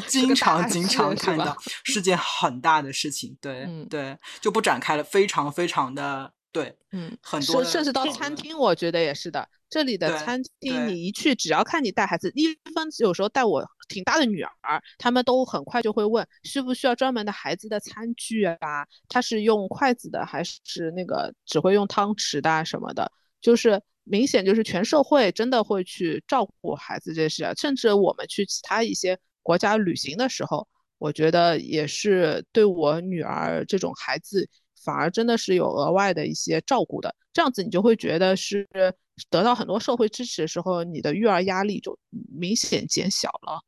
[0.06, 3.38] 经常经常看到，是件很大的事情。
[3.40, 6.34] 对对，就不展开了，非常非常的。
[6.52, 9.48] 对，嗯，很多甚至到餐厅，我觉得也是的。
[9.70, 18.88] 这里的餐厅，你一去，只要看你带孩子，一分有时候带我挺大的女儿，他们都很快就会问，需不需要专门的孩子的餐具啊？
[19.10, 23.12] 他是用筷子的，还是那个只会用汤匙的什么的？
[23.42, 27.54] 就是明显就是全社会真的会去照顾孩子这事。
[27.58, 34.50] 甚至我们去其他一些国家旅行的时候，我觉得也是对我女儿这种孩子。
[34.88, 38.66] 反而真的是有额外的一些照顾的，这样子你就会觉得是
[39.30, 42.00] 得到很多社会支持的时候，你的育儿压力就
[42.32, 43.60] 明显减小了。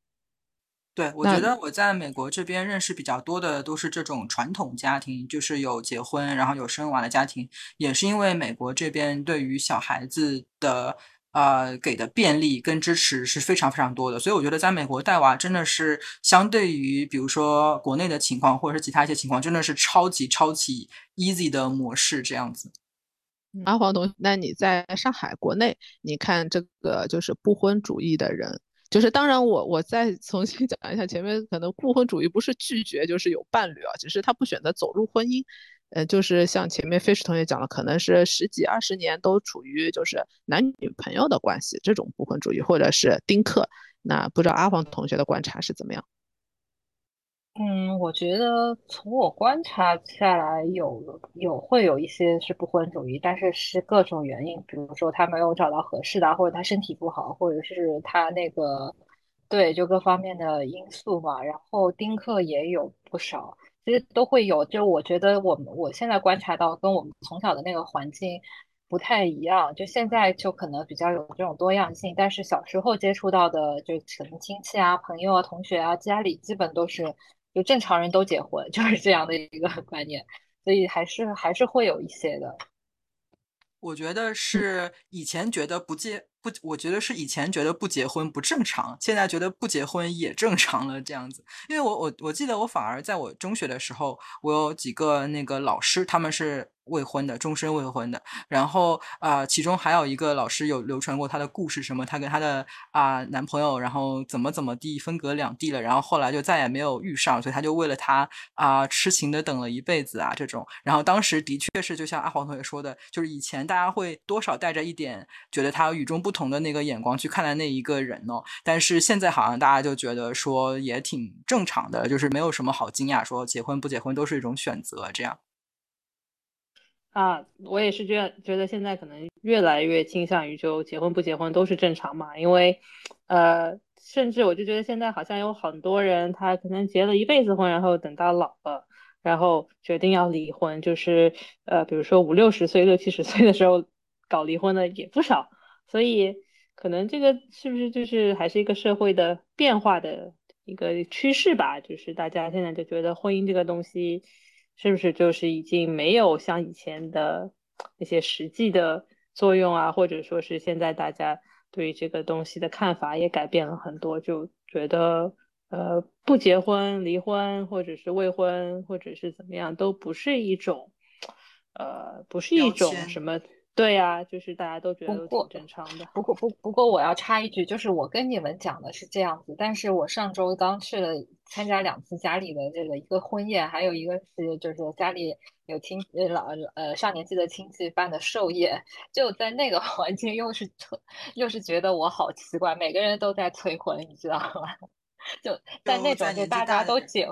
[0.95, 10.95] 对，我觉得我在美国这边认识比较多的都是这种传统家庭，就是有结婚然后有生娃的家庭，也是因为美国这边对于小孩子的。
[11.31, 22.71] 呃，给的便利跟支持是非常非常多的，所以我觉得在美国带娃真的是相对于比如说国内的情况，或者是其他一些情况，真的是超级超级 easy 的模式这样子。
[23.65, 35.43] 阿黄同学，那你在上海国内，你看这个就是不婚主义的人，就是当然我我再重新 讲一下，前面可能不婚主义不是拒绝，就是有伴侣啊，只是他不选择走入婚姻。
[35.91, 43.67] 呃，就是像前面 Fish 同学讲的，可能是十几二十年都处于就是男女朋友的关系，这种不婚主义或者是丁克。
[44.01, 46.05] 那不知道阿黄同学的观察是怎么样？
[47.55, 58.95] 嗯，我觉得从我观察下来，有有会有一些是不婚主义，但是是各种原因，比如说他没有找到合适的，或者他身体不好，或者是他那个
[59.49, 61.43] 对，就各方面的因素嘛。
[61.43, 63.57] 然后丁克也有不少。
[63.89, 68.39] 其实都会有，就我觉得我们我现在观察到跟我们从小的那个环境
[68.87, 77.15] 不太一样，就现在就可能比较有这种多样性，但是小时候接触到的就可能亲戚啊、朋友啊、同学啊，家里基本都是
[77.51, 80.23] 就正常人都结婚， 就是这样的一个 观念，
[80.63, 82.55] 所以还是还是会有一些的。
[83.79, 91.43] 我觉得是以前觉得不结不，我觉得是以前觉得不结婚不正常，现在觉得不结婚也正常了这样子。
[91.67, 96.71] 因为我我我记得我反而在我中学的时候，我有几个那个老师，他们是。
[96.89, 110.65] 未婚的，终身未婚的，然后啊，其中还有一个老师有流传过他的故事，什么他跟他的啊男朋友，然后怎么怎么地分隔两地了，然后后来就再也没有遇上，所以他就为了他啊痴情的等了一辈子啊这种。
[110.83, 125.39] 然后当时的确是就像阿黄同学说的，就是以前大家会多少带着一点觉得他与众不不同的那个眼光去看待那一个人哦，但是现在好像大家就觉得说也挺正常的，就是没有什么好惊讶，说结婚不结婚都是一种选择这样。
[127.13, 132.79] 啊，我也是觉觉得现在可能越来越倾向于就结婚不结婚都是正常嘛，因为，
[133.25, 138.85] 呃，甚至我就觉得现在好像有很多人他可能结了一辈子婚，然后等到老了，
[139.23, 141.33] 然后决定要离婚，就是
[141.65, 143.85] 呃，比如说五六十岁、六七十岁的时候
[144.27, 145.49] 搞离婚的也不少，
[145.89, 146.35] 所以
[146.75, 150.33] 可能这个是不是就是还是一个社会的变化的
[150.65, 151.79] 一个趋势吧？
[151.79, 154.23] 就是大家现在就觉得婚姻这个东西。
[154.81, 157.51] 是不是就是已经没有像以前的
[157.97, 159.91] 那些实际的作用啊？
[159.91, 165.35] 或者说是现在大家对于这个东西的看法也改变了很多，就觉得
[165.67, 170.93] 呃不结婚、离婚或者是未婚或者是怎么样都不是一种
[171.73, 173.41] 呃不是一种什么
[173.79, 176.05] 对呀，就是大家都觉得都挺正常的。
[176.13, 181.13] 不过不不过我要插一句，就是我跟你们讲的是这样子，但是我上周刚去了
[181.45, 185.33] 参加两次家里的这个一个婚宴，还有一个是就是家里
[185.65, 190.99] 有亲呃老呃上年纪的亲戚办的寿宴，就在那个 环境又是催
[191.35, 194.75] 又是觉得我好奇怪，每个人都在催婚，你知道吗？
[195.41, 197.29] 就在那种就大家都结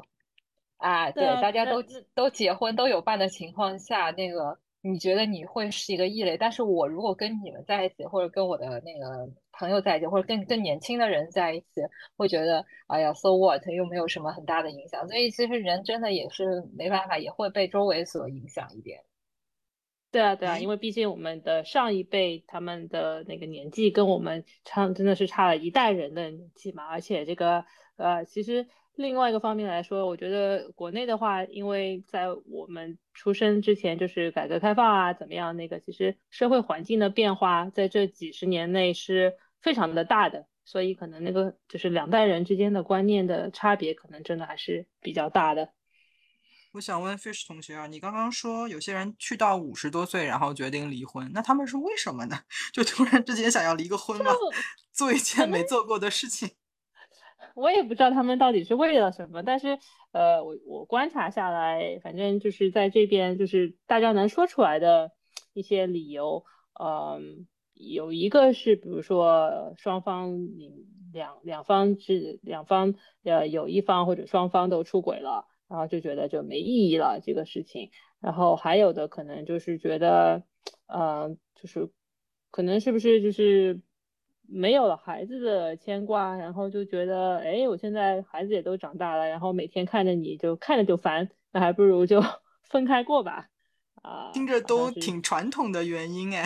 [0.78, 1.84] 啊，对，大家都
[2.16, 4.58] 都结婚都有伴的情况下，那个。
[4.82, 11.82] 你觉得你会是一个异类，但是我如果跟你们在一起，或者跟我的那个朋友在一起，或者更更年轻的人在一起，
[12.16, 15.08] 会觉得哎呀，so what，又没有什么很大的影响。
[15.08, 19.04] 所以其实人真的也是没办法，也会被周围所影响一点。
[20.12, 27.66] 对啊，对啊，因为毕竟我们的上一辈他们的那个年纪跟我们差真的是差了一代人的年纪嘛，而且这个
[27.98, 28.68] 呃，其实。
[28.98, 35.56] 另外一个方面来说，我觉得国内的话，因为在我们出生之前就是改革开放啊，怎么样？
[35.56, 45.72] 那个其实社会环境的变化在这几十年内是非常的大的，所以可能那个就是两代人之间的观念的差别，可能真的还是比较大的。
[46.74, 52.40] 我想问 Fish 同学啊，你刚刚说有些人去到五十多岁，然后决定离婚，那他们是为什么呢？
[52.74, 54.32] 就突然之间想要离个婚吗？
[54.92, 56.50] 做一件没做过的事情？
[57.56, 59.78] 我也不知道他们到底是为了什么，但是，
[60.12, 65.12] 呃，我我观察下来，反正就是在这边，就是大家能说出来的
[65.54, 66.46] 一些理由，
[66.80, 70.48] 嗯，有一个是，比如说双方
[71.14, 80.44] 两两方是两方，呃，有一方或者双方都出轨了，然后就觉得就没意义了这个事情，然后还有的可能就是觉得，
[80.88, 81.90] 嗯，就是
[82.52, 83.82] 可能是不是就是。
[84.48, 92.24] 没有了孩子的牵挂，然后就觉得，哎，我现在孩子也都长大了，然后每天看着你就看着就烦，那还不如就
[92.70, 93.48] 分开过吧。
[94.02, 96.46] 啊，听着都挺传统的原因哎，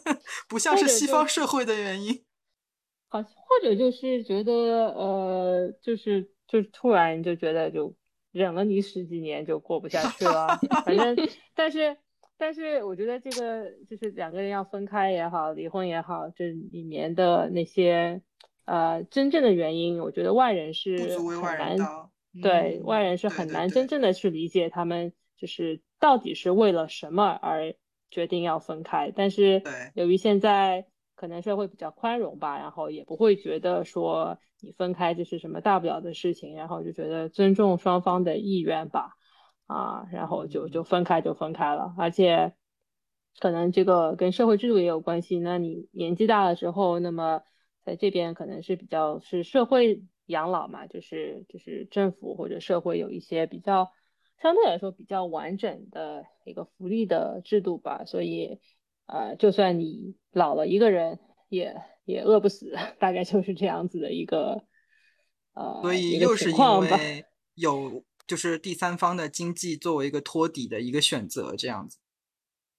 [0.48, 2.24] 不像是西方社会的原因。
[3.08, 4.52] 好，或者就是觉得，
[4.88, 7.94] 呃，就是就突然就觉得就
[8.30, 11.16] 忍了你十几年就过不下去了，反正
[11.54, 11.96] 但是。
[12.38, 18.20] 但是我觉得这个就是两个人要分开也好，离婚也好，这里面的那些
[18.64, 21.76] 呃真正的原因，我觉得外人是很难
[22.42, 27.74] 对外人是很难真正的去理解他们就是到底是为了什么而
[28.10, 29.12] 决定要分开。
[29.14, 29.62] 但是
[29.94, 39.12] 由于现在可能社会比较宽容吧，然后也不会觉得说你分开就是什么大不了的事情，然后就觉得尊重双方的意愿吧。
[39.66, 42.52] 啊，然后就就分开就分开了，而且
[43.40, 45.38] 可能这个跟社会制度也有关系。
[45.38, 47.42] 那你年纪大了之后，那么
[47.84, 53.90] 在这边可能是比较是社会养老嘛，就是就是政府或者社会有一些比较
[54.42, 58.04] 相对来说比较完整的一个福利的制度吧。
[58.04, 58.60] 所以
[59.06, 64.64] 呃，就算你老了一个人，也也饿不死，大概就是这样子的一个
[65.54, 68.04] 呃所以又是因 为有。
[68.32, 71.98] 就是第三方的经济作为一个托底的一个选择，这样子。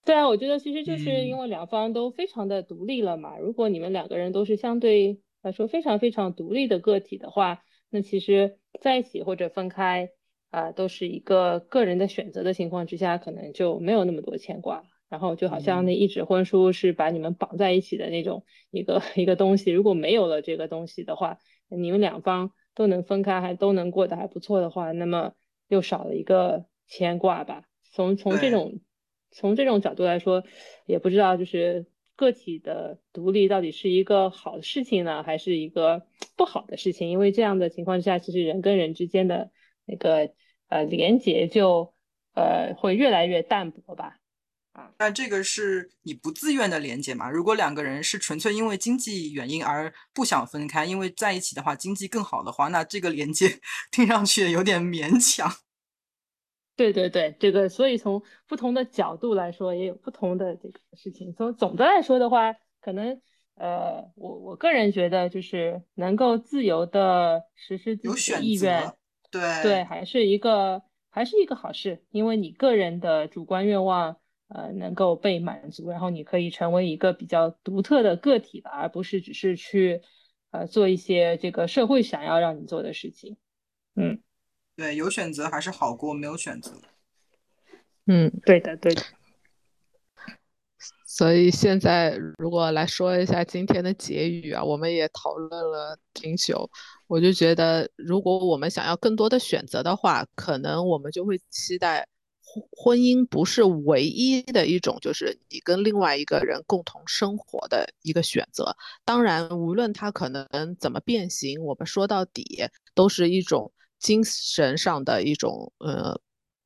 [0.04, 3.38] 对啊，我觉得其实就是因为两方都非常的独立了嘛。
[3.38, 7.60] 如果你们两个人都是相对来说非常非常独立的个体的话，
[7.92, 10.10] 那其实在一起或者分开
[10.50, 14.86] 啊，都是一个个人的选择的情况之下，可能就没有那么多牵挂了。
[15.08, 21.38] 然后就好像那一纸婚书是把你们绑在一起的那种一个一个东西，如果没有了这个东西的话，
[21.70, 22.50] 你们两方。
[22.76, 25.34] 都能分开，还都能过得还不错的话，那么
[25.74, 27.64] 又少了一个牵挂吧。
[27.92, 28.80] 从从这种
[29.32, 30.44] 从这种角度来说，
[30.86, 36.06] 也不知道就是个体的独立到底是一个好的事情呢，还是一个
[36.36, 37.10] 不好的事情？
[37.10, 39.52] 因为这样的情况之下，其实人跟人之间的
[39.86, 40.32] 那个
[40.70, 41.94] 呃连接就
[42.36, 44.20] 呃会越来越淡薄吧。
[44.74, 47.30] 啊那这个是你不自愿的连接嘛？
[47.30, 53.60] 如果两个人是纯粹因为经济原因而不想分开，因为在一起的话经济更好的话，那这个连接
[53.92, 55.48] 听上去有点勉强。
[56.76, 61.34] 对对对，这个所以从不同的角度来说，也有不同的这个事情。
[61.34, 63.22] 从总的来说的话，可能
[63.56, 68.94] 呃，我我个人觉得就是能够自由的实施自己的意愿，
[69.32, 74.18] 对对，还是一个还是一个好事，因为你个人的主观愿望。
[74.50, 80.02] 呃，能够被满足，然后你可以成为一个比较独特的个体了，而不是只是去
[80.52, 83.38] 呃做一些这个社会想要让你做的事情。
[83.96, 84.22] 嗯，
[84.76, 86.72] 对，有选择还是好过没有选择。
[88.08, 89.02] 嗯，对的，对的。
[91.06, 96.70] 所以现在如果来说一下今天的结语啊，我们也讨论了挺久，
[97.08, 102.08] 我就觉得如果我们想要更多的选择的话，可能我们就会期待。
[102.46, 108.76] 婚婚姻不是唯一的一种，就是你跟另外一个人共同生活的一个选择。
[109.06, 110.48] 当然，无论它可能
[110.78, 112.64] 怎么变形，我们说到底
[112.94, 113.72] 都是一种
[114.04, 116.20] 精神上的一种呃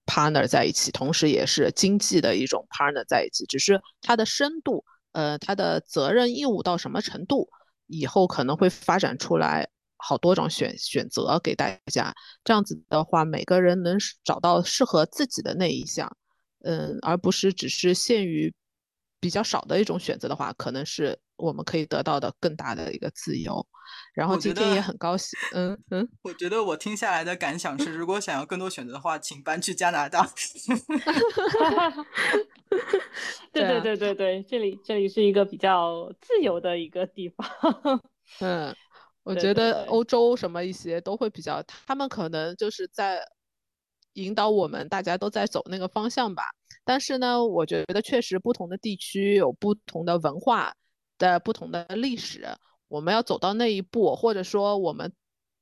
[0.05, 4.83] partner 在一起，同时也是经济的一种 partner 在一起，只是它的深度，
[5.13, 7.47] 呃，它的责任义务到什么程度，
[7.85, 9.69] 以后可能会发展出来。
[9.99, 12.13] 好多种选选择给大家，
[12.43, 16.15] 这样子的话，每个人能找到适合自己的那一项，
[16.63, 18.53] 嗯，而不是只是限于
[19.19, 23.65] 比较少的一种选择的话，可能是我们可以得到的更大的一个自由。
[24.13, 30.27] 然后今天也很高兴，嗯嗯，我觉得我听下来的感想是，如果想要更多选择的话，请搬去加拿大。
[33.53, 37.47] 对对对对对，这里这里是一个比较自由的一个地方，
[38.41, 38.75] 嗯。
[39.23, 43.21] 我觉得欧洲什么一些都会比较，他们可能就是在
[44.13, 46.43] 引导我们，大家都在走那个方向吧。
[46.85, 50.73] 但是呢，我觉得确实不同的地区有不同的文化
[51.17, 52.47] 的不同的历史，
[52.87, 55.13] 我们要走到那一步，或者说我们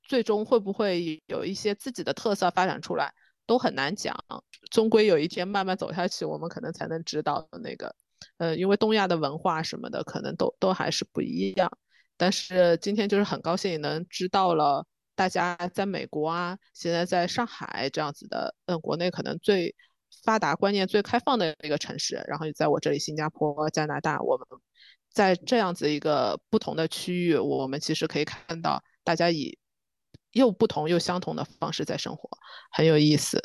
[0.04, 3.14] 最终会不会有一些自己的特色发展出来，
[3.46, 4.16] 都很难讲。
[4.72, 7.96] 终归有一天慢慢走下去，我们可能才能知道那个，
[8.38, 11.72] 呃，因为东亚的文化什么的，可能都都还是不一样。
[12.18, 14.86] 但是今天就是很高兴能知道了，
[15.16, 19.76] 大家在美国啊，现在在上海这样子的，嗯，国内可能最
[20.24, 24.48] 发达、观念最开放的一个城市，然后在我这里新加坡、加拿大，我们
[25.16, 29.58] 在这样子一个不同的区域，我们其实可以看到大家以
[30.34, 32.30] 又不同又相同的方式在生活，
[32.70, 33.42] 很有意思。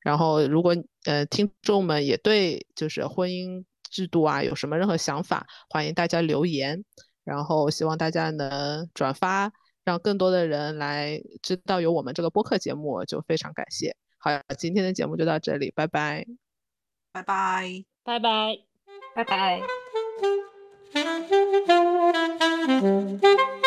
[0.00, 6.84] 然后如果呃听众们也对就是婚姻制度啊有什么任何想法，欢迎大家留言。
[7.22, 9.50] 然后希望大家能转发，
[9.84, 13.96] 让更多的人来知道有我们这个播客节目，就非常感谢。
[14.18, 16.26] 好，今天的节目就到这里，拜拜，
[17.12, 18.58] 拜拜，拜拜，
[19.14, 20.53] 拜拜。
[20.94, 21.32] Thank
[23.24, 23.63] you.